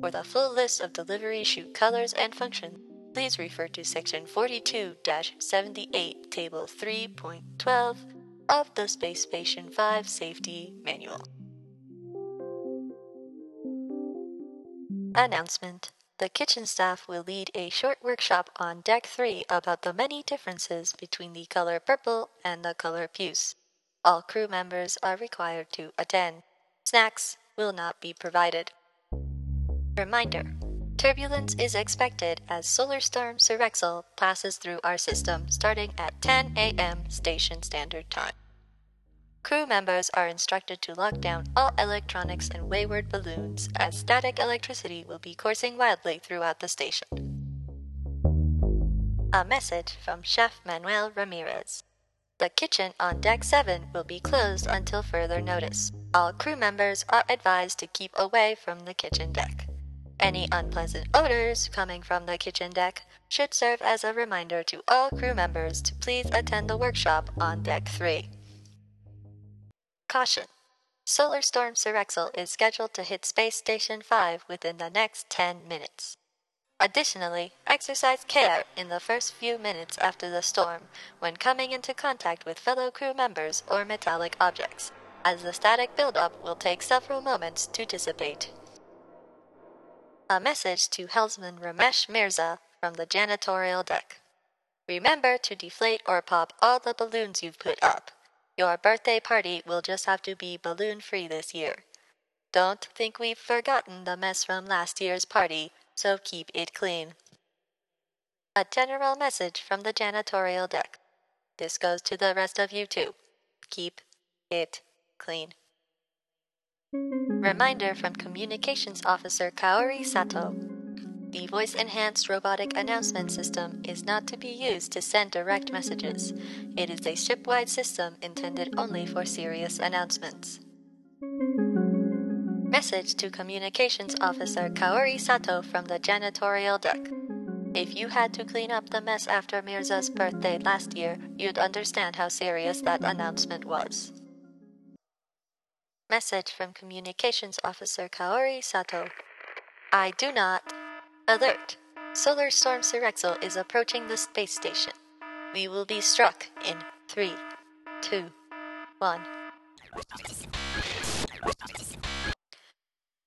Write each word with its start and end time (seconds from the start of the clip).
For 0.00 0.10
the 0.10 0.24
full 0.24 0.52
list 0.52 0.80
of 0.80 0.92
delivery 0.92 1.44
chute 1.44 1.72
colors 1.72 2.12
and 2.14 2.34
functions, 2.34 2.78
please 3.14 3.38
refer 3.38 3.68
to 3.68 3.84
section 3.84 4.26
42 4.26 4.96
78, 5.38 6.30
table 6.30 6.66
3.12 6.66 7.96
of 8.48 8.74
the 8.74 8.88
Space 8.88 9.22
Station 9.22 9.70
5 9.70 10.08
Safety 10.08 10.74
Manual. 10.84 11.22
Announcement 15.14 15.92
The 16.18 16.28
kitchen 16.28 16.64
staff 16.64 17.08
will 17.08 17.24
lead 17.26 17.50
a 17.54 17.70
short 17.70 17.98
workshop 18.00 18.48
on 18.56 18.82
Deck 18.82 19.06
3 19.06 19.46
about 19.48 19.82
the 19.82 19.92
many 19.92 20.22
differences 20.22 20.92
between 20.92 21.32
the 21.32 21.46
color 21.46 21.80
purple 21.80 22.30
and 22.44 22.64
the 22.64 22.74
color 22.74 23.08
puce. 23.08 23.56
All 24.04 24.22
crew 24.22 24.46
members 24.46 24.96
are 25.02 25.16
required 25.16 25.72
to 25.72 25.92
attend. 25.98 26.44
Snacks 26.84 27.36
will 27.56 27.72
not 27.72 28.00
be 28.00 28.14
provided. 28.14 28.70
Reminder 29.96 30.44
Turbulence 30.96 31.54
is 31.54 31.74
expected 31.74 32.40
as 32.48 32.66
solar 32.66 33.00
storm 33.00 33.38
Cyrexel 33.38 34.04
passes 34.16 34.56
through 34.56 34.78
our 34.84 34.96
system 34.96 35.48
starting 35.48 35.92
at 35.98 36.22
10 36.22 36.54
a.m. 36.56 37.10
Station 37.10 37.62
Standard 37.62 38.08
Time. 38.08 38.34
Crew 39.44 39.66
members 39.66 40.10
are 40.14 40.26
instructed 40.26 40.80
to 40.80 40.94
lock 40.94 41.20
down 41.20 41.44
all 41.54 41.70
electronics 41.78 42.48
and 42.48 42.70
wayward 42.70 43.10
balloons 43.10 43.68
as 43.76 43.98
static 43.98 44.38
electricity 44.38 45.04
will 45.06 45.18
be 45.18 45.34
coursing 45.34 45.76
wildly 45.76 46.18
throughout 46.18 46.60
the 46.60 46.66
station. 46.66 47.06
A 49.34 49.44
message 49.44 49.98
from 50.02 50.22
Chef 50.22 50.62
Manuel 50.64 51.12
Ramirez. 51.14 51.82
The 52.38 52.48
kitchen 52.48 52.94
on 52.98 53.20
Deck 53.20 53.44
7 53.44 53.88
will 53.92 54.04
be 54.04 54.18
closed 54.18 54.66
until 54.66 55.02
further 55.02 55.42
notice. 55.42 55.92
All 56.14 56.32
crew 56.32 56.56
members 56.56 57.04
are 57.10 57.24
advised 57.28 57.78
to 57.80 57.86
keep 57.86 58.12
away 58.16 58.56
from 58.64 58.80
the 58.80 58.94
kitchen 58.94 59.30
deck. 59.30 59.68
Any 60.18 60.48
unpleasant 60.52 61.08
odors 61.12 61.68
coming 61.68 62.00
from 62.00 62.24
the 62.24 62.38
kitchen 62.38 62.70
deck 62.70 63.02
should 63.28 63.52
serve 63.52 63.82
as 63.82 64.04
a 64.04 64.14
reminder 64.14 64.62
to 64.62 64.82
all 64.88 65.10
crew 65.10 65.34
members 65.34 65.82
to 65.82 65.94
please 65.96 66.30
attend 66.32 66.70
the 66.70 66.78
workshop 66.78 67.28
on 67.38 67.62
Deck 67.62 67.90
3. 67.90 68.30
Caution! 70.14 70.44
Solar 71.04 71.42
Storm 71.42 71.74
Cyrexel 71.74 72.30
is 72.38 72.48
scheduled 72.48 72.94
to 72.94 73.02
hit 73.02 73.24
Space 73.24 73.56
Station 73.56 74.00
5 74.00 74.44
within 74.46 74.76
the 74.76 74.88
next 74.88 75.28
10 75.28 75.66
minutes. 75.66 76.16
Additionally, 76.78 77.52
exercise 77.66 78.22
care 78.28 78.62
in 78.76 78.90
the 78.90 79.00
first 79.00 79.34
few 79.34 79.58
minutes 79.58 79.98
after 79.98 80.30
the 80.30 80.40
storm 80.40 80.82
when 81.18 81.36
coming 81.36 81.72
into 81.72 81.92
contact 81.92 82.46
with 82.46 82.60
fellow 82.60 82.92
crew 82.92 83.12
members 83.12 83.64
or 83.68 83.84
metallic 83.84 84.36
objects, 84.40 84.92
as 85.24 85.42
the 85.42 85.52
static 85.52 85.96
buildup 85.96 86.40
will 86.44 86.54
take 86.54 86.82
several 86.82 87.20
moments 87.20 87.66
to 87.66 87.84
dissipate. 87.84 88.52
A 90.30 90.38
message 90.38 90.88
to 90.90 91.08
helmsman 91.08 91.58
Ramesh 91.58 92.08
Mirza 92.08 92.60
from 92.78 92.94
the 92.94 93.06
janitorial 93.06 93.84
deck. 93.84 94.20
Remember 94.88 95.38
to 95.38 95.56
deflate 95.56 96.02
or 96.06 96.22
pop 96.22 96.52
all 96.62 96.78
the 96.78 96.94
balloons 96.94 97.42
you've 97.42 97.58
put 97.58 97.82
up. 97.82 98.12
Your 98.56 98.76
birthday 98.76 99.18
party 99.18 99.62
will 99.66 99.82
just 99.82 100.06
have 100.06 100.22
to 100.22 100.36
be 100.36 100.56
balloon 100.56 101.00
free 101.00 101.26
this 101.26 101.54
year. 101.54 101.84
Don't 102.52 102.84
think 102.94 103.18
we've 103.18 103.38
forgotten 103.38 104.04
the 104.04 104.16
mess 104.16 104.44
from 104.44 104.66
last 104.66 105.00
year's 105.00 105.24
party, 105.24 105.72
so 105.96 106.18
keep 106.22 106.50
it 106.54 106.72
clean. 106.72 107.14
A 108.54 108.64
general 108.70 109.16
message 109.16 109.60
from 109.60 109.80
the 109.80 109.92
janitorial 109.92 110.68
deck. 110.68 111.00
This 111.58 111.78
goes 111.78 112.00
to 112.02 112.16
the 112.16 112.32
rest 112.36 112.60
of 112.60 112.70
you 112.70 112.86
too. 112.86 113.14
Keep 113.70 114.00
it 114.50 114.82
clean. 115.18 115.54
Reminder 116.92 117.96
from 117.96 118.14
Communications 118.14 119.02
Officer 119.04 119.50
Kaori 119.50 120.06
Sato. 120.06 120.73
The 121.34 121.48
voice 121.48 121.74
enhanced 121.74 122.28
robotic 122.28 122.76
announcement 122.76 123.32
system 123.32 123.82
is 123.84 124.04
not 124.04 124.28
to 124.28 124.36
be 124.36 124.50
used 124.50 124.92
to 124.92 125.02
send 125.02 125.32
direct 125.32 125.72
messages. 125.72 126.32
It 126.76 126.90
is 126.90 127.04
a 127.04 127.16
ship-wide 127.16 127.68
system 127.68 128.14
intended 128.22 128.72
only 128.76 129.04
for 129.04 129.24
serious 129.24 129.80
announcements. 129.80 130.60
Message 132.70 133.16
to 133.16 133.30
Communications 133.30 134.14
Officer 134.20 134.68
Kaori 134.68 135.18
Sato 135.18 135.60
from 135.60 135.86
the 135.86 135.98
janitorial 135.98 136.80
deck. 136.80 137.00
If 137.74 137.96
you 137.96 138.06
had 138.06 138.32
to 138.34 138.44
clean 138.44 138.70
up 138.70 138.90
the 138.90 139.00
mess 139.00 139.26
after 139.26 139.60
Mirza's 139.60 140.10
birthday 140.10 140.58
last 140.58 140.96
year, 140.96 141.18
you'd 141.36 141.58
understand 141.58 142.14
how 142.14 142.28
serious 142.28 142.80
that 142.82 143.02
announcement 143.02 143.64
was. 143.64 144.12
Message 146.08 146.52
from 146.52 146.72
Communications 146.72 147.58
Officer 147.64 148.08
Kaori 148.08 148.62
Sato. 148.62 149.08
I 149.92 150.12
do 150.16 150.30
not. 150.30 150.72
Alert! 151.26 151.78
Solar 152.12 152.50
Storm 152.50 152.82
Cyrexel 152.82 153.42
is 153.42 153.56
approaching 153.56 154.08
the 154.08 154.16
space 154.18 154.54
station. 154.54 154.92
We 155.54 155.68
will 155.68 155.86
be 155.86 156.02
struck 156.02 156.48
in 156.68 156.76
three, 157.08 157.32
two, 158.02 158.30
one. 158.98 159.22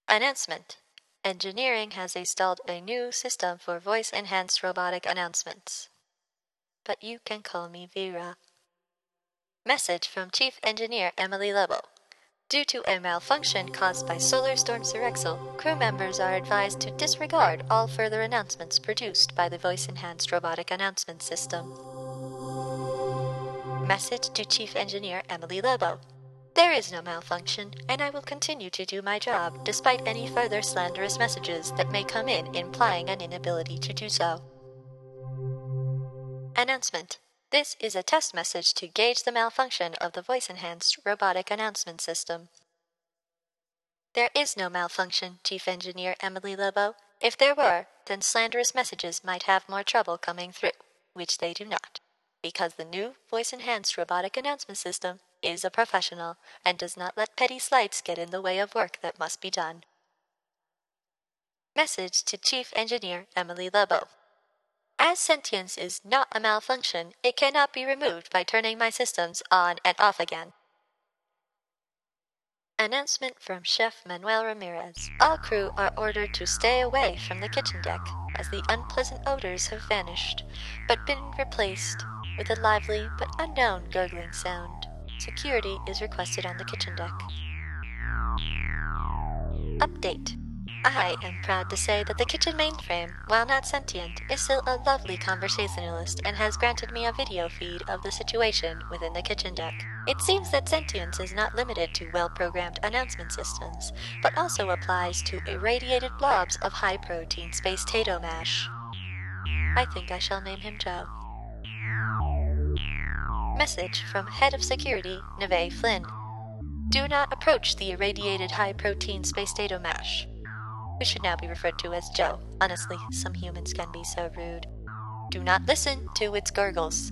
Announcement 0.08 0.78
Engineering 1.24 1.92
has 1.92 2.16
installed 2.16 2.62
a 2.68 2.80
new 2.80 3.12
system 3.12 3.58
for 3.58 3.80
voice 3.80 4.12
enhanced 4.12 4.62
robotic 4.62 5.08
announcements. 5.08 5.90
But 6.86 7.04
you 7.04 7.18
can 7.26 7.42
call 7.42 7.68
me 7.68 7.90
Vera. 7.92 8.38
Message 9.66 10.08
from 10.08 10.30
Chief 10.30 10.60
Engineer 10.62 11.14
Emily 11.18 11.52
Lebo. 11.52 11.82
Due 12.50 12.64
to 12.64 12.82
a 12.90 12.98
malfunction 12.98 13.68
caused 13.68 14.08
by 14.08 14.18
Solar 14.18 14.56
Storm 14.56 14.82
Cyrexel, 14.82 15.58
crew 15.58 15.76
members 15.76 16.18
are 16.22 16.36
advised 16.36 16.80
to 16.80 16.92
disregard 16.92 17.66
all 17.70 17.90
further 17.90 18.22
announcements 18.22 18.80
produced 18.80 19.36
by 19.36 19.50
the 19.50 19.58
voice 19.58 19.90
enhanced 19.90 20.32
robotic 20.32 20.72
announcement 20.72 21.22
system. 21.22 21.74
Message 23.86 24.30
to 24.30 24.46
Chief 24.46 24.78
Engineer 24.78 25.24
Emily 25.30 25.60
Lebo. 25.60 26.00
There 26.56 26.72
is 26.72 26.90
no 26.90 27.02
malfunction, 27.02 27.74
and 27.90 28.02
I 28.02 28.12
will 28.12 28.22
continue 28.22 28.70
to 28.70 28.86
do 28.86 29.02
my 29.02 29.20
job 29.20 29.66
despite 29.66 30.08
any 30.08 30.30
further 30.30 30.62
slanderous 30.62 31.20
messages 31.20 31.74
that 31.74 31.92
may 31.92 32.06
come 32.06 32.30
in 32.30 32.56
implying 32.56 33.10
an 33.10 33.20
inability 33.20 33.78
to 33.80 33.92
do 33.92 34.08
so. 34.08 34.42
Announcement 36.56 37.20
this 37.52 37.76
is 37.80 37.96
a 37.96 38.04
test 38.04 38.34
message 38.34 38.74
to 38.74 38.88
gauge 38.88 39.24
the 39.24 39.32
malfunction 39.32 39.94
of 39.96 40.14
the 40.14 40.22
voice 40.22 40.50
enhanced 40.50 40.98
robotic 41.06 41.50
announcement 41.50 42.02
system. 42.02 42.50
There 44.14 44.30
is 44.36 44.58
no 44.58 44.70
malfunction, 44.70 45.40
Chief 45.44 45.68
Engineer 45.68 46.16
Emily 46.20 46.56
Lebo. 46.56 46.96
If 47.22 47.38
there 47.38 47.56
were, 47.56 47.88
then 48.08 48.22
slanderous 48.22 48.76
messages 48.76 49.24
might 49.24 49.44
have 49.44 49.70
more 49.70 49.84
trouble 49.84 50.18
coming 50.18 50.52
through, 50.52 50.78
which 51.14 51.38
they 51.38 51.54
do 51.54 51.66
not, 51.66 52.00
because 52.42 52.74
the 52.74 52.86
new 52.86 53.16
voice 53.30 53.54
enhanced 53.54 53.98
robotic 53.98 54.36
announcement 54.36 54.78
system 54.78 55.20
is 55.42 55.64
a 55.64 55.70
professional 55.70 56.38
and 56.66 56.78
does 56.78 56.98
not 56.98 57.16
let 57.16 57.38
petty 57.38 57.60
slights 57.60 58.02
get 58.02 58.18
in 58.18 58.32
the 58.32 58.42
way 58.42 58.60
of 58.60 58.76
work 58.76 59.00
that 59.02 59.20
must 59.20 59.42
be 59.42 59.50
done. 59.50 59.84
Message 61.76 62.24
to 62.24 62.38
Chief 62.38 62.74
Engineer 62.76 63.28
Emily 63.36 63.70
Lebo. 63.72 64.08
As 65.00 65.20
sentience 65.20 65.78
is 65.78 66.02
not 66.04 66.28
a 66.32 66.40
malfunction, 66.40 67.14
it 67.24 67.38
cannot 67.38 67.72
be 67.72 67.86
removed 67.86 68.32
by 68.32 68.44
turning 68.44 68.78
my 68.78 68.90
systems 68.90 69.44
on 69.52 69.76
and 69.86 69.96
off 70.00 70.20
again. 70.20 70.54
Announcement 72.80 73.40
from 73.40 73.64
Chef 73.64 74.04
Manuel 74.08 74.46
Ramirez. 74.46 75.10
All 75.20 75.38
crew 75.38 75.72
are 75.78 75.92
ordered 75.98 76.34
to 76.36 76.46
stay 76.46 76.82
away 76.82 77.18
from 77.28 77.40
the 77.40 77.50
kitchen 77.50 77.82
deck 77.82 78.02
as 78.36 78.50
the 78.50 78.64
unpleasant 78.70 79.22
odors 79.26 79.68
have 79.68 79.82
vanished, 79.90 80.44
but 80.88 81.06
been 81.06 81.32
replaced 81.40 82.04
with 82.38 82.50
a 82.52 82.62
lively 82.62 83.08
but 83.18 83.30
unknown 83.40 83.90
gurgling 83.92 84.32
sound. 84.32 84.88
Security 85.20 85.78
is 85.88 86.02
requested 86.02 86.46
on 86.46 86.58
the 86.58 86.66
kitchen 86.66 86.96
deck. 86.96 87.14
Update. 89.80 90.38
I 90.90 91.18
am 91.22 91.42
proud 91.44 91.70
to 91.70 91.76
say 91.76 92.06
that 92.06 92.18
the 92.18 92.24
kitchen 92.24 92.56
mainframe, 92.56 93.12
while 93.28 93.46
not 93.46 93.66
sentient, 93.66 94.22
is 94.32 94.40
still 94.40 94.62
a 94.66 94.78
lovely 94.86 95.18
conversationalist 95.18 96.22
and 96.24 96.38
has 96.38 96.56
granted 96.56 96.94
me 96.94 97.06
a 97.06 97.12
video 97.12 97.50
feed 97.50 97.82
of 97.90 98.02
the 98.04 98.12
situation 98.12 98.80
within 98.90 99.12
the 99.12 99.22
kitchen 99.22 99.54
deck. 99.54 99.74
It 100.08 100.22
seems 100.22 100.50
that 100.52 100.70
sentience 100.70 101.20
is 101.20 101.34
not 101.34 101.56
limited 101.56 101.94
to 101.96 102.10
well 102.14 102.30
programmed 102.30 102.80
announcement 102.84 103.34
systems, 103.34 103.92
but 104.24 104.38
also 104.38 104.70
applies 104.70 105.22
to 105.24 105.42
irradiated 105.46 106.12
blobs 106.18 106.56
of 106.62 106.72
high 106.72 106.98
protein 106.98 107.52
space 107.52 107.84
tato 107.84 108.18
mash. 108.22 108.70
I 109.76 109.86
think 109.94 110.10
I 110.10 110.20
shall 110.20 110.40
name 110.40 110.60
him 110.60 110.78
Joe. 110.80 111.06
Message 113.58 114.04
from 114.04 114.28
Head 114.28 114.54
of 114.54 114.64
Security, 114.64 115.20
Neve 115.38 115.74
Flynn. 115.74 116.06
Do 116.90 117.10
not 117.10 117.34
approach 117.34 117.76
the 117.76 117.92
irradiated 117.92 118.52
high 118.52 118.72
protein 118.72 119.26
space 119.26 119.52
tato 119.52 119.80
mash 119.80 120.26
who 120.98 121.06
should 121.06 121.24
now 121.24 121.36
be 121.36 121.48
referred 121.48 121.78
to 121.80 121.94
as 121.94 122.10
Joe. 122.10 122.40
Honestly, 122.62 122.98
some 123.12 123.34
humans 123.34 123.74
can 123.74 123.92
be 123.92 124.04
so 124.04 124.30
rude. 124.36 124.68
Do 125.32 125.44
not 125.44 125.66
listen 125.66 126.08
to 126.16 126.36
its 126.36 126.52
gurgles, 126.52 127.12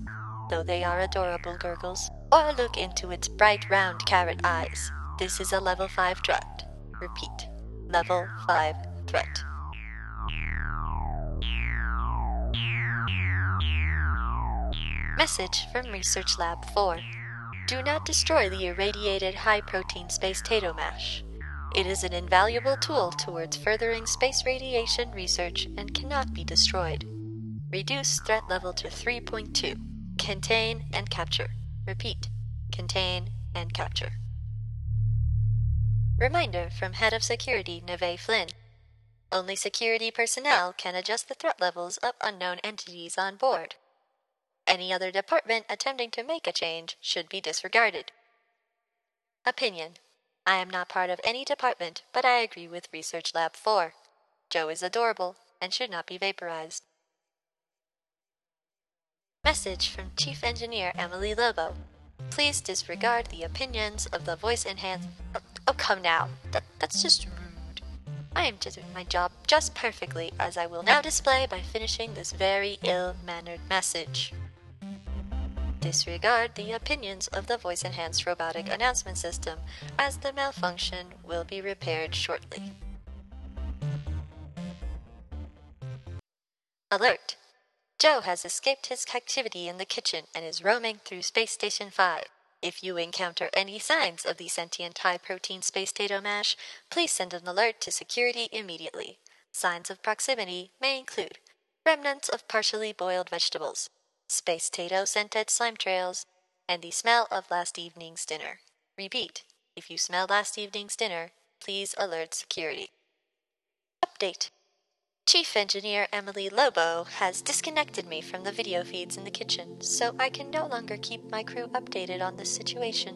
though 0.49 0.63
they 0.63 0.83
are 0.83 1.01
adorable 1.01 1.57
gurgles, 1.57 2.09
or 2.31 2.53
look 2.53 2.77
into 2.77 3.11
its 3.11 3.27
bright 3.27 3.69
round 3.69 4.05
carrot 4.05 4.39
eyes. 4.43 4.91
This 5.19 5.39
is 5.39 5.53
a 5.53 5.59
level 5.59 5.87
5 5.87 6.21
threat. 6.25 6.67
Repeat, 7.01 7.49
level 7.87 8.27
5 8.47 8.75
threat. 9.07 9.43
Message 15.17 15.65
from 15.71 15.91
Research 15.91 16.37
Lab 16.37 16.65
4. 16.73 16.99
Do 17.67 17.81
not 17.81 18.05
destroy 18.05 18.49
the 18.49 18.67
irradiated 18.67 19.33
high 19.33 19.61
protein 19.61 20.09
space 20.09 20.41
tato 20.41 20.73
mash. 20.73 21.23
It 21.75 21.87
is 21.87 22.05
an 22.05 22.13
invaluable 22.13 22.77
tool 22.77 23.11
towards 23.11 23.57
furthering 23.57 24.05
space 24.05 24.45
radiation 24.45 25.11
research 25.11 25.67
and 25.75 25.93
cannot 25.93 26.33
be 26.33 26.45
destroyed. 26.45 27.03
Reduce 27.69 28.21
threat 28.21 28.43
level 28.47 28.71
to 28.71 28.87
3.2. 28.87 30.17
Contain 30.17 30.85
and 30.93 31.09
capture. 31.09 31.49
Repeat. 31.85 32.29
Contain 32.71 33.31
and 33.53 33.73
capture. 33.73 34.13
Reminder 36.17 36.69
from 36.69 36.93
Head 36.93 37.11
of 37.11 37.25
Security 37.25 37.83
Neve 37.85 38.21
Flynn. 38.21 38.47
Only 39.29 39.57
security 39.57 40.11
personnel 40.11 40.71
can 40.71 40.95
adjust 40.95 41.27
the 41.27 41.35
threat 41.35 41.59
levels 41.59 41.97
of 41.97 42.13
unknown 42.21 42.59
entities 42.59 43.17
on 43.17 43.35
board. 43.35 43.75
Any 44.65 44.93
other 44.93 45.11
department 45.11 45.65
attempting 45.69 46.11
to 46.11 46.23
make 46.23 46.47
a 46.47 46.53
change 46.53 46.95
should 47.01 47.27
be 47.27 47.41
disregarded. 47.41 48.13
Opinion 49.45 49.95
I 50.47 50.57
am 50.57 50.69
not 50.69 50.89
part 50.89 51.09
of 51.09 51.19
any 51.23 51.43
department, 51.43 52.03
but 52.13 52.23
I 52.23 52.37
agree 52.37 52.67
with 52.67 52.87
Research 52.93 53.33
Lab 53.33 53.55
4. 53.55 53.93
Joe 54.49 54.69
is 54.69 54.83
adorable 54.83 55.37
and 55.59 55.73
should 55.73 55.89
not 55.89 56.05
be 56.05 56.19
vaporized. 56.19 56.83
Message 59.43 59.89
from 59.89 60.11
Chief 60.15 60.43
Engineer 60.43 60.91
Emily 60.95 61.33
Lobo. 61.33 61.75
Please 62.29 62.61
disregard 62.61 63.27
the 63.27 63.43
opinions 63.43 64.05
of 64.07 64.25
the 64.25 64.35
voice 64.35 64.65
enhanced. 64.65 65.09
Oh, 65.33 65.39
oh, 65.67 65.73
come 65.73 66.01
now. 66.01 66.29
That, 66.51 66.63
that's 66.79 67.01
just 67.01 67.25
rude. 67.25 67.81
I 68.35 68.45
am 68.45 68.57
doing 68.57 68.85
my 68.93 69.03
job 69.03 69.31
just 69.47 69.73
perfectly, 69.73 70.31
as 70.39 70.57
I 70.57 70.67
will 70.67 70.83
now 70.83 71.01
display 71.01 71.47
by 71.49 71.61
finishing 71.61 72.13
this 72.13 72.33
very 72.33 72.77
ill 72.83 73.15
mannered 73.25 73.61
message 73.67 74.31
disregard 75.85 76.55
the 76.55 76.71
opinions 76.71 77.27
of 77.27 77.45
the 77.45 77.57
voice 77.57 77.83
enhanced 77.83 78.25
robotic 78.25 78.67
announcement 78.67 79.19
system, 79.19 79.59
as 79.99 80.17
the 80.17 80.33
malfunction 80.33 81.05
will 81.23 81.43
be 81.43 81.61
repaired 81.61 82.15
shortly. 82.15 82.71
Alert! 86.89 87.35
Joe 87.99 88.21
has 88.21 88.43
escaped 88.43 88.87
his 88.87 89.05
captivity 89.05 89.67
in 89.67 89.77
the 89.77 89.85
kitchen 89.85 90.25
and 90.33 90.43
is 90.43 90.63
roaming 90.63 91.01
through 91.05 91.21
Space 91.21 91.51
Station 91.51 91.91
5. 91.91 92.23
If 92.63 92.83
you 92.83 92.97
encounter 92.97 93.51
any 93.53 93.77
signs 93.77 94.25
of 94.25 94.37
the 94.37 94.47
sentient 94.47 94.97
high 94.97 95.19
protein 95.19 95.61
space 95.61 95.91
tato 95.91 96.19
mash, 96.19 96.57
please 96.89 97.11
send 97.11 97.31
an 97.31 97.47
alert 97.47 97.79
to 97.81 97.91
security 97.91 98.49
immediately. 98.51 99.19
Signs 99.51 99.91
of 99.91 100.01
proximity 100.01 100.71
may 100.81 100.97
include 100.97 101.37
remnants 101.85 102.27
of 102.27 102.47
partially 102.47 102.91
boiled 102.91 103.29
vegetables, 103.29 103.91
space 104.27 104.69
tato 104.69 105.05
scented 105.05 105.49
slime 105.49 105.77
trails, 105.77 106.25
and 106.67 106.81
the 106.81 106.91
smell 106.91 107.27
of 107.31 107.51
last 107.51 107.77
evening's 107.77 108.25
dinner. 108.25 108.59
Repeat, 108.97 109.43
if 109.75 109.89
you 109.89 109.97
smell 109.97 110.25
last 110.29 110.57
evening's 110.57 110.95
dinner, 110.95 111.31
please 111.59 111.95
alert 111.97 112.33
security. 112.33 112.89
Update 114.03 114.49
Chief 115.25 115.55
Engineer 115.57 116.07
Emily 116.13 116.49
Lobo 116.49 117.05
has 117.17 117.41
disconnected 117.41 118.07
me 118.07 118.21
from 118.21 118.43
the 118.43 118.51
video 118.51 118.83
feeds 118.83 119.17
in 119.17 119.23
the 119.23 119.31
kitchen, 119.31 119.81
so 119.81 120.15
I 120.19 120.29
can 120.29 120.51
no 120.51 120.67
longer 120.67 120.97
keep 121.01 121.29
my 121.29 121.43
crew 121.43 121.67
updated 121.67 122.21
on 122.21 122.37
this 122.37 122.55
situation. 122.55 123.15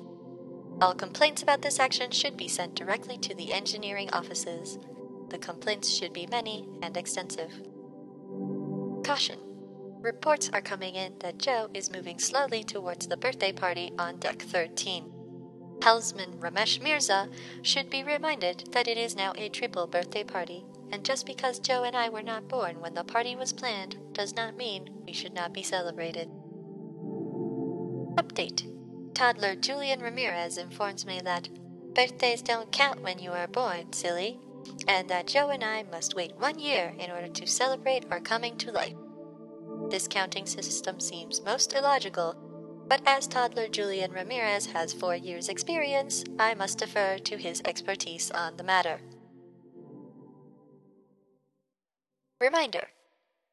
All 0.81 0.95
complaints 0.95 1.43
about 1.43 1.61
this 1.61 1.79
action 1.79 2.11
should 2.11 2.35
be 2.35 2.47
sent 2.47 2.75
directly 2.75 3.17
to 3.19 3.35
the 3.35 3.53
engineering 3.53 4.09
offices. 4.11 4.79
The 5.29 5.37
complaints 5.37 5.89
should 5.89 6.13
be 6.13 6.25
many 6.27 6.67
and 6.81 6.97
extensive. 6.97 7.51
Caution 9.03 9.48
Reports 10.01 10.49
are 10.53 10.61
coming 10.61 10.95
in 10.95 11.15
that 11.19 11.37
Joe 11.37 11.69
is 11.73 11.91
moving 11.91 12.19
slowly 12.19 12.63
towards 12.63 13.07
the 13.07 13.17
birthday 13.17 13.51
party 13.51 13.91
on 13.99 14.15
deck 14.15 14.41
13. 14.41 15.11
Helmsman 15.81 16.39
Ramesh 16.39 16.81
Mirza 16.81 17.27
should 17.61 17.89
be 17.89 18.03
reminded 18.03 18.69
that 18.71 18.87
it 18.87 18.97
is 18.97 19.17
now 19.17 19.33
a 19.35 19.49
triple 19.49 19.87
birthday 19.87 20.23
party, 20.23 20.63
and 20.89 21.03
just 21.03 21.25
because 21.25 21.59
Joe 21.59 21.83
and 21.83 21.97
I 21.97 22.07
were 22.07 22.23
not 22.23 22.47
born 22.47 22.79
when 22.79 22.93
the 22.93 23.03
party 23.03 23.35
was 23.35 23.51
planned 23.51 23.97
does 24.13 24.33
not 24.37 24.55
mean 24.55 24.89
we 25.05 25.11
should 25.11 25.33
not 25.33 25.51
be 25.51 25.63
celebrated. 25.63 26.29
Update 28.15 28.73
Toddler 29.13 29.55
Julian 29.55 29.99
Ramirez 29.99 30.57
informs 30.57 31.05
me 31.05 31.19
that 31.25 31.49
birthdays 31.93 32.41
don't 32.41 32.71
count 32.71 33.01
when 33.01 33.19
you 33.19 33.31
are 33.31 33.47
born, 33.47 33.91
silly, 33.91 34.39
and 34.87 35.09
that 35.09 35.27
Joe 35.27 35.49
and 35.49 35.63
I 35.63 35.83
must 35.83 36.15
wait 36.15 36.37
one 36.37 36.57
year 36.57 36.93
in 36.97 37.11
order 37.11 37.27
to 37.27 37.45
celebrate 37.45 38.05
our 38.09 38.21
coming 38.21 38.55
to 38.59 38.71
life. 38.71 38.95
This 39.89 40.07
counting 40.07 40.45
system 40.45 40.99
seems 40.99 41.41
most 41.41 41.73
illogical, 41.73 42.35
but 42.87 43.01
as 43.07 43.25
toddler 43.25 43.67
Julian 43.67 44.11
Ramirez 44.11 44.67
has 44.67 44.93
four 44.93 45.15
years' 45.15 45.49
experience, 45.49 46.23
I 46.37 46.53
must 46.53 46.77
defer 46.77 47.17
to 47.17 47.37
his 47.37 47.61
expertise 47.65 48.29
on 48.29 48.57
the 48.57 48.63
matter. 48.63 49.01
Reminder 52.39 52.89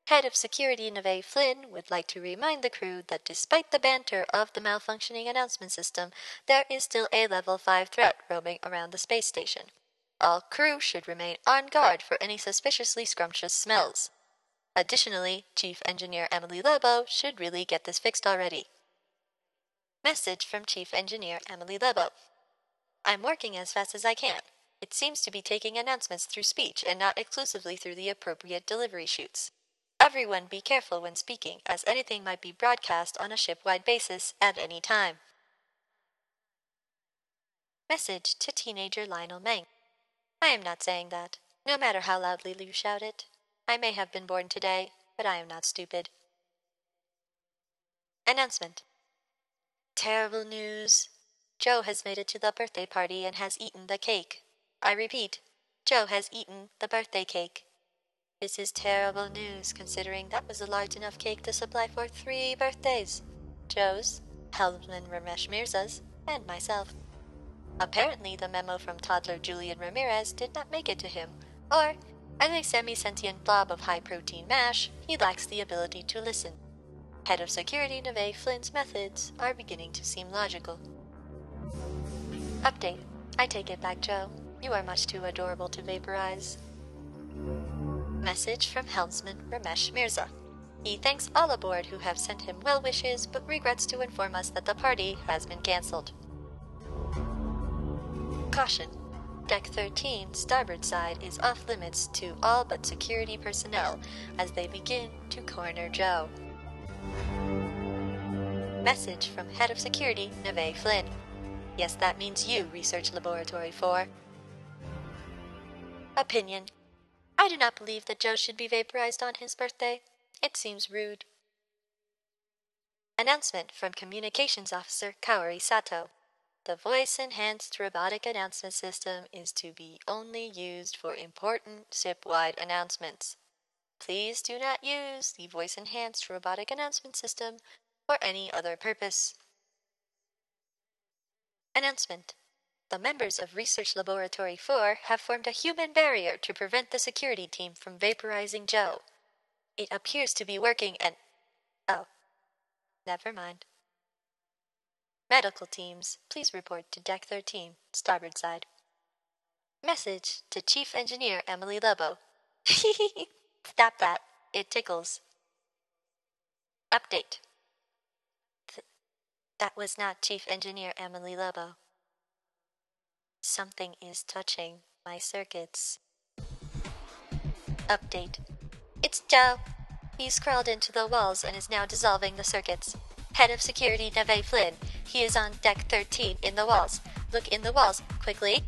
Head 0.09 0.27
of 0.27 0.37
Security 0.37 0.91
Neve 0.91 1.25
Flynn 1.25 1.71
would 1.71 1.91
like 1.91 2.06
to 2.09 2.21
remind 2.21 2.62
the 2.62 2.71
crew 2.71 3.03
that 3.09 3.25
despite 3.25 3.71
the 3.71 3.79
banter 3.79 4.26
of 4.33 4.52
the 4.52 4.61
malfunctioning 4.61 5.28
announcement 5.28 5.73
system, 5.73 6.11
there 6.47 6.66
is 6.71 6.85
still 6.85 7.09
a 7.12 7.26
level 7.26 7.57
5 7.57 7.88
threat 7.88 8.16
roaming 8.31 8.59
around 8.62 8.93
the 8.93 8.99
space 8.99 9.26
station. 9.26 9.71
All 10.21 10.43
crew 10.43 10.81
should 10.81 11.09
remain 11.09 11.38
on 11.47 11.66
guard 11.66 12.02
for 12.02 12.23
any 12.23 12.37
suspiciously 12.37 13.07
scrumptious 13.07 13.55
smells. 13.55 14.11
Additionally, 14.78 15.47
Chief 15.56 15.80
Engineer 15.87 16.28
Emily 16.30 16.61
Lobo 16.61 17.06
should 17.09 17.40
really 17.40 17.64
get 17.64 17.85
this 17.85 17.99
fixed 17.99 18.26
already. 18.26 18.66
Message 20.04 20.45
from 20.45 20.66
Chief 20.66 20.92
Engineer 20.92 21.38
Emily 21.49 21.78
Lobo. 21.78 22.11
I'm 23.02 23.23
working 23.23 23.56
as 23.56 23.73
fast 23.73 23.95
as 23.95 24.04
I 24.04 24.12
can. 24.12 24.42
It 24.83 24.92
seems 24.92 25.23
to 25.23 25.30
be 25.30 25.40
taking 25.40 25.78
announcements 25.78 26.26
through 26.26 26.42
speech 26.42 26.85
and 26.87 26.99
not 26.99 27.18
exclusively 27.18 27.76
through 27.76 27.95
the 27.95 28.11
appropriate 28.11 28.66
delivery 28.66 29.06
chutes. 29.06 29.50
Everyone 29.99 30.45
be 30.50 30.61
careful 30.61 31.00
when 31.00 31.16
speaking, 31.16 31.61
as 31.64 31.83
anything 31.87 32.23
might 32.23 32.42
be 32.42 32.52
broadcast 32.52 33.16
on 33.18 33.33
a 33.33 33.37
ship-wide 33.37 33.87
basis 33.87 34.35
at 34.42 34.59
any 34.59 34.83
time. 34.83 35.16
Message 37.88 38.38
to 38.40 38.52
teenager 38.52 39.06
Lionel 39.06 39.40
Meng. 39.40 39.64
I 40.42 40.49
am 40.49 40.62
not 40.62 40.83
saying 40.83 41.09
that, 41.09 41.38
no 41.66 41.78
matter 41.78 42.00
how 42.00 42.21
loudly 42.21 42.54
you 42.61 42.73
shout 42.73 43.00
it. 43.00 43.25
I 43.68 43.76
may 43.76 43.92
have 43.92 44.12
been 44.12 44.26
born 44.26 44.49
today, 44.49 44.92
but 45.16 45.26
I 45.26 45.37
am 45.37 45.49
not 45.49 45.64
stupid. 45.64 46.08
Announcement 48.26 48.82
Terrible 49.96 50.44
news. 50.44 51.08
Joe 51.58 51.82
has 51.82 52.04
made 52.04 52.18
it 52.18 52.28
to 52.28 52.38
the 52.38 52.52
birthday 52.52 52.87
party 52.87 53.25
and 53.25 53.37
has 53.37 53.58
eaten 53.61 53.87
the 53.87 53.99
cake. 53.99 54.42
I 54.82 54.92
repeat, 54.92 55.40
Joe 55.85 56.06
has 56.06 56.28
eaten 56.32 56.68
the 56.80 56.88
birthday 56.88 57.25
cake. 57.25 57.64
This 58.40 58.58
is 58.58 58.70
terrible 58.70 59.30
news, 59.30 59.73
considering 59.73 60.28
that 60.28 60.46
was 60.46 60.61
a 60.61 60.66
large 60.66 60.94
enough 60.94 61.18
cake 61.18 61.42
to 61.42 61.52
supply 61.52 61.88
for 61.88 62.06
three 62.06 62.54
birthdays 62.54 63.23
Joe's, 63.68 64.20
Helmsman 64.52 65.06
Ramesh 65.06 65.49
Mirza's, 65.49 66.02
and 66.28 66.46
myself. 66.46 66.94
Apparently, 67.80 68.37
the 68.37 68.49
memo 68.49 68.78
from 68.78 68.99
toddler 68.99 69.38
Julian 69.38 69.78
Ramirez 69.78 70.32
did 70.32 70.54
not 70.54 70.70
make 70.70 70.88
it 70.88 70.99
to 71.00 71.08
him, 71.08 71.30
or 71.73 71.94
as 72.40 72.50
a 72.50 72.62
semi-sentient 72.62 73.45
blob 73.45 73.71
of 73.71 73.81
high-protein 73.81 74.47
mash, 74.49 74.90
he 75.07 75.16
lacks 75.16 75.47
the 75.47 75.61
ability 75.61 76.02
to 76.05 76.21
listen. 76.21 76.52
Head 77.25 77.40
of 77.40 77.50
Security 77.50 78.00
Neve 78.00 78.37
Flynn's 78.37 78.73
methods 78.73 79.33
are 79.38 79.55
beginning 79.55 79.93
to 79.93 80.05
seem 80.05 80.31
logical. 80.31 80.78
Update. 82.62 82.99
I 83.38 83.47
take 83.47 83.71
it 83.71 83.81
back, 83.81 84.00
Joe. 84.00 84.31
You 84.62 84.73
are 84.73 84.83
much 84.83 85.07
too 85.07 85.25
adorable 85.25 85.69
to 85.69 85.83
vaporize. 85.83 86.59
Message 88.21 88.69
from 88.69 88.87
helmsman 88.87 89.37
Ramesh 89.50 89.93
Mirza. 89.93 90.28
He 90.85 90.97
thanks 90.97 91.31
all 91.35 91.50
aboard 91.50 91.87
who 91.87 91.99
have 91.99 92.19
sent 92.19 92.43
him 92.43 92.57
well 92.64 92.81
wishes 92.81 93.26
but 93.26 93.47
regrets 93.49 93.87
to 93.87 94.00
inform 94.00 94.35
us 94.35 94.50
that 94.50 94.64
the 94.64 94.75
party 94.75 95.19
has 95.26 95.47
been 95.47 95.61
cancelled. 95.61 96.12
Caution. 98.50 98.88
Deck 99.47 99.69
13, 99.69 100.35
starboard 100.35 100.85
side, 100.85 101.23
is 101.23 101.38
off 101.38 101.69
limits 101.69 102.09
to 102.09 102.35
all 102.43 102.65
but 102.65 102.85
security 102.85 103.37
personnel 103.37 104.00
as 104.38 104.50
they 104.50 104.67
begin 104.67 105.09
to 105.31 105.41
corner 105.43 105.88
Joe. 105.88 106.29
Message 108.83 109.29
from 109.29 109.49
Head 109.50 109.71
of 109.71 109.79
Security, 109.79 110.31
Neve 110.45 110.76
Flynn. 110.76 111.07
Yes, 111.79 111.95
that 111.95 112.19
means 112.19 112.49
you, 112.49 112.69
Research 112.73 113.12
Laboratory 113.12 113.71
4. 113.71 114.07
Opinion. 116.17 116.65
I 117.38 117.49
do 117.49 117.57
not 117.57 117.76
believe 117.76 118.07
that 118.07 118.19
Joe 118.19 118.35
should 118.35 118.57
be 118.57 118.67
vaporized 118.67 119.23
on 119.23 119.35
his 119.38 119.55
birthday. 119.55 120.00
It 120.43 120.57
seems 120.57 120.91
rude. 120.91 121.25
Announcement 123.19 123.71
from 123.71 123.93
Communications 123.93 124.73
Officer 124.73 125.15
Kaori 125.23 125.61
Sato. 125.61 126.09
The 126.66 126.75
voice 126.75 127.20
enhanced 127.20 127.78
robotic 127.78 128.26
announcement 128.26 128.75
system 128.75 129.26
is 129.32 129.52
to 129.52 129.73
be 129.73 130.00
only 130.08 130.44
used 130.44 130.96
for 130.96 131.14
important 131.14 131.94
ship 131.94 132.26
wide 132.26 132.58
announcements. 132.58 133.37
Please 134.00 134.42
do 134.42 134.58
not 134.58 134.82
use 134.82 135.30
the 135.30 135.46
voice 135.46 135.76
enhanced 135.76 136.28
robotic 136.28 136.73
announcement 136.73 137.14
system 137.14 137.58
for 138.04 138.18
any 138.20 138.52
other 138.52 138.76
purpose. 138.76 139.37
Announcement 141.73 142.35
The 142.88 142.99
members 142.99 143.38
of 143.38 143.54
Research 143.54 143.94
Laboratory 143.94 144.56
4 144.56 144.99
have 145.04 145.20
formed 145.20 145.46
a 145.46 145.52
human 145.52 145.92
barrier 145.92 146.37
to 146.37 146.52
prevent 146.52 146.90
the 146.90 146.99
security 146.99 147.46
team 147.46 147.75
from 147.75 147.96
vaporizing 147.96 148.66
Joe. 148.66 149.02
It 149.76 149.87
appears 149.92 150.35
to 150.35 150.44
be 150.44 150.58
working 150.58 150.96
and. 150.96 151.14
Oh. 151.87 152.08
Never 153.06 153.32
mind. 153.32 153.66
Medical 155.28 155.66
teams, 155.66 156.18
please 156.30 156.54
report 156.54 156.85
to 156.92 157.00
Deck 157.00 157.25
13, 157.25 157.73
starboard 157.92 158.38
side. 158.38 158.64
Message 159.85 160.42
to 160.50 160.62
Chief 160.62 160.95
Engineer 160.95 161.42
Emily 161.49 161.80
Lobo. 161.83 162.18
Stop 163.64 163.99
that. 163.99 164.18
It 164.52 164.71
tickles. 164.71 165.21
Update. 166.92 167.40
Th- 168.68 168.87
that 169.59 169.76
was 169.76 169.99
not 169.99 170.23
Chief 170.23 170.47
Engineer 170.49 170.92
Emily 170.97 171.37
Lebo. 171.37 171.75
Something 173.40 173.95
is 174.00 174.23
touching 174.23 174.76
my 175.04 175.18
circuits. 175.18 175.99
Update. 177.88 178.38
It's 179.02 179.21
Joe. 179.21 179.56
He's 180.16 180.38
crawled 180.38 180.68
into 180.68 180.92
the 180.92 181.06
walls 181.06 181.45
and 181.45 181.56
is 181.56 181.68
now 181.68 181.85
dissolving 181.85 182.37
the 182.37 182.45
circuits. 182.45 182.97
Head 183.37 183.50
of 183.50 183.61
Security 183.61 184.11
Neve 184.16 184.47
Flynn 184.47 184.73
he 185.07 185.23
is 185.23 185.37
on 185.37 185.52
deck 185.61 185.87
13 185.88 186.38
in 186.43 186.55
the 186.55 186.66
walls. 186.66 187.00
Look 187.35 187.49
in 187.49 187.61
the 187.61 187.73
walls, 187.73 188.02
quickly. 188.23 188.62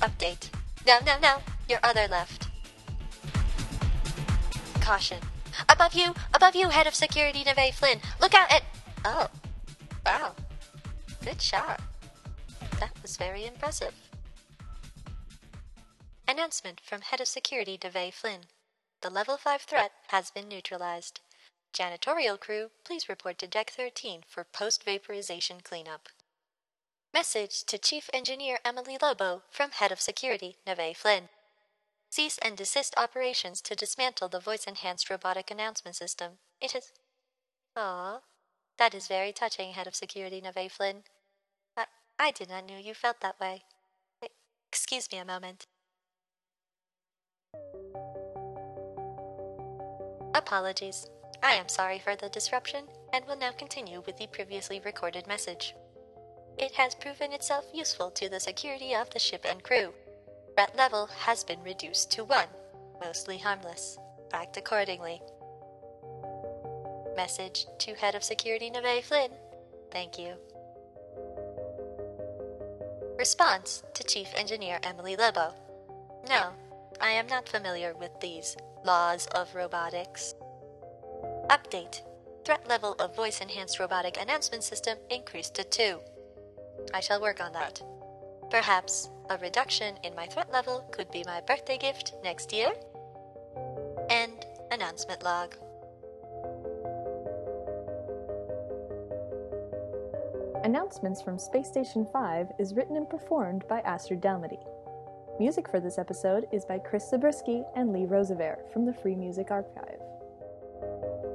Update. 0.00 0.48
No, 0.86 0.98
no, 1.06 1.18
no. 1.18 1.38
Your 1.68 1.78
other 1.82 2.08
left. 2.08 2.48
Caution. 4.80 5.18
Above 5.68 5.92
you! 5.92 6.14
Above 6.32 6.56
you, 6.56 6.70
head 6.70 6.86
of 6.86 6.94
security 6.94 7.44
Neve 7.44 7.74
Flynn! 7.74 8.00
Look 8.18 8.34
out 8.34 8.50
at. 8.50 8.62
Oh. 9.04 9.28
Wow. 10.06 10.34
Good 11.22 11.40
shot. 11.40 11.80
That 12.80 12.92
was 13.02 13.18
very 13.18 13.44
impressive. 13.44 13.94
Announcement 16.26 16.80
from 16.82 17.02
Head 17.02 17.20
of 17.20 17.28
Security 17.28 17.78
Neve 17.82 18.14
Flynn. 18.14 18.40
The 19.02 19.10
level 19.10 19.36
5 19.36 19.60
threat 19.60 19.92
has 20.08 20.30
been 20.30 20.48
neutralized. 20.48 21.20
Janitorial 21.72 22.38
crew, 22.38 22.70
please 22.84 23.08
report 23.08 23.38
to 23.38 23.46
Deck 23.46 23.70
13 23.70 24.24
for 24.28 24.44
post-vaporization 24.44 25.62
cleanup. 25.62 26.08
Message 27.14 27.64
to 27.64 27.78
Chief 27.78 28.10
Engineer 28.12 28.58
Emily 28.64 28.98
Lobo 29.00 29.42
from 29.50 29.70
Head 29.70 29.90
of 29.90 30.00
Security, 30.00 30.56
Neve 30.66 30.96
Flynn. 30.96 31.30
Cease 32.10 32.36
and 32.38 32.58
desist 32.58 32.94
operations 32.98 33.62
to 33.62 33.74
dismantle 33.74 34.28
the 34.28 34.40
voice-enhanced 34.40 35.08
robotic 35.08 35.50
announcement 35.50 35.96
system. 35.96 36.32
It 36.60 36.74
is... 36.74 36.92
Ah, 37.74 38.20
that 38.78 38.94
is 38.94 39.08
very 39.08 39.32
touching, 39.32 39.72
Head 39.72 39.86
of 39.86 39.94
Security, 39.94 40.42
Neve 40.42 40.70
Flynn. 40.70 41.04
I, 41.74 41.86
I 42.18 42.32
did 42.32 42.50
not 42.50 42.68
know 42.68 42.76
you 42.76 42.92
felt 42.92 43.20
that 43.22 43.40
way. 43.40 43.62
Excuse 44.70 45.10
me 45.10 45.18
a 45.18 45.24
moment. 45.24 45.66
Apologies. 50.34 51.08
I 51.42 51.54
am 51.54 51.68
sorry 51.68 51.98
for 51.98 52.14
the 52.14 52.28
disruption 52.28 52.84
and 53.12 53.26
will 53.26 53.36
now 53.36 53.50
continue 53.50 54.02
with 54.06 54.16
the 54.16 54.28
previously 54.28 54.80
recorded 54.84 55.26
message. 55.26 55.74
It 56.56 56.72
has 56.72 56.94
proven 56.94 57.32
itself 57.32 57.64
useful 57.74 58.10
to 58.12 58.28
the 58.28 58.38
security 58.38 58.94
of 58.94 59.10
the 59.10 59.18
ship 59.18 59.44
and 59.48 59.62
crew. 59.62 59.92
Threat 60.54 60.76
level 60.76 61.06
has 61.06 61.42
been 61.42 61.62
reduced 61.62 62.10
to 62.12 62.24
1, 62.24 62.44
mostly 63.00 63.38
harmless. 63.38 63.98
Act 64.32 64.56
accordingly. 64.56 65.20
Message 67.16 67.66
to 67.78 67.94
Head 67.94 68.14
of 68.14 68.22
Security 68.22 68.70
Neve 68.70 69.04
Flynn. 69.04 69.30
Thank 69.90 70.18
you. 70.18 70.34
Response 73.18 73.82
to 73.94 74.04
Chief 74.04 74.28
Engineer 74.34 74.78
Emily 74.82 75.16
Lebo. 75.16 75.54
No, 76.28 76.50
I 77.00 77.10
am 77.10 77.26
not 77.26 77.48
familiar 77.48 77.94
with 77.94 78.12
these 78.20 78.56
laws 78.84 79.26
of 79.34 79.54
robotics. 79.54 80.34
Update. 81.52 82.00
Threat 82.46 82.66
level 82.66 82.94
of 82.94 83.14
voice 83.14 83.42
enhanced 83.42 83.78
robotic 83.78 84.16
announcement 84.18 84.64
system 84.64 84.96
increased 85.10 85.54
to 85.56 85.64
2. 85.64 86.00
I 86.94 87.00
shall 87.00 87.20
work 87.20 87.42
on 87.42 87.52
that. 87.52 87.82
Perhaps 88.50 89.10
a 89.28 89.36
reduction 89.36 89.96
in 90.02 90.14
my 90.14 90.24
threat 90.24 90.50
level 90.50 90.88
could 90.92 91.10
be 91.10 91.22
my 91.26 91.42
birthday 91.42 91.76
gift 91.76 92.14
next 92.24 92.54
year? 92.54 92.72
End 94.08 94.46
announcement 94.70 95.22
log. 95.22 95.54
Announcements 100.64 101.20
from 101.20 101.38
Space 101.38 101.68
Station 101.68 102.06
5 102.10 102.46
is 102.58 102.72
written 102.72 102.96
and 102.96 103.10
performed 103.10 103.68
by 103.68 103.80
Astrid 103.80 104.22
Dalmody. 104.22 104.64
Music 105.38 105.68
for 105.68 105.80
this 105.80 105.98
episode 105.98 106.46
is 106.50 106.64
by 106.64 106.78
Chris 106.78 107.10
Zabriskie 107.10 107.64
and 107.76 107.92
Lee 107.92 108.06
Rosevere 108.06 108.60
from 108.72 108.86
the 108.86 108.94
Free 108.94 109.14
Music 109.14 109.50
Archive. 109.50 110.01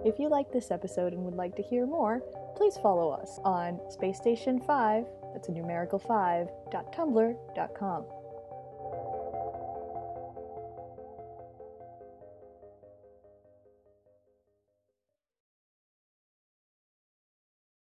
If 0.05 0.19
you 0.19 0.29
like 0.29 0.51
this 0.51 0.71
episode 0.71 1.13
and 1.13 1.23
would 1.23 1.35
like 1.35 1.55
to 1.55 1.61
hear 1.61 1.85
more, 1.85 2.21
please 2.55 2.77
follow 2.77 3.09
us 3.11 3.39
on 3.43 3.79
Space 3.89 4.17
Station 4.17 4.59
5, 4.59 5.05
that's 5.33 5.49
a 5.49 5.51
numerical 5.51 5.99
5, 5.99 6.47
.tumblr.com. 6.71 8.05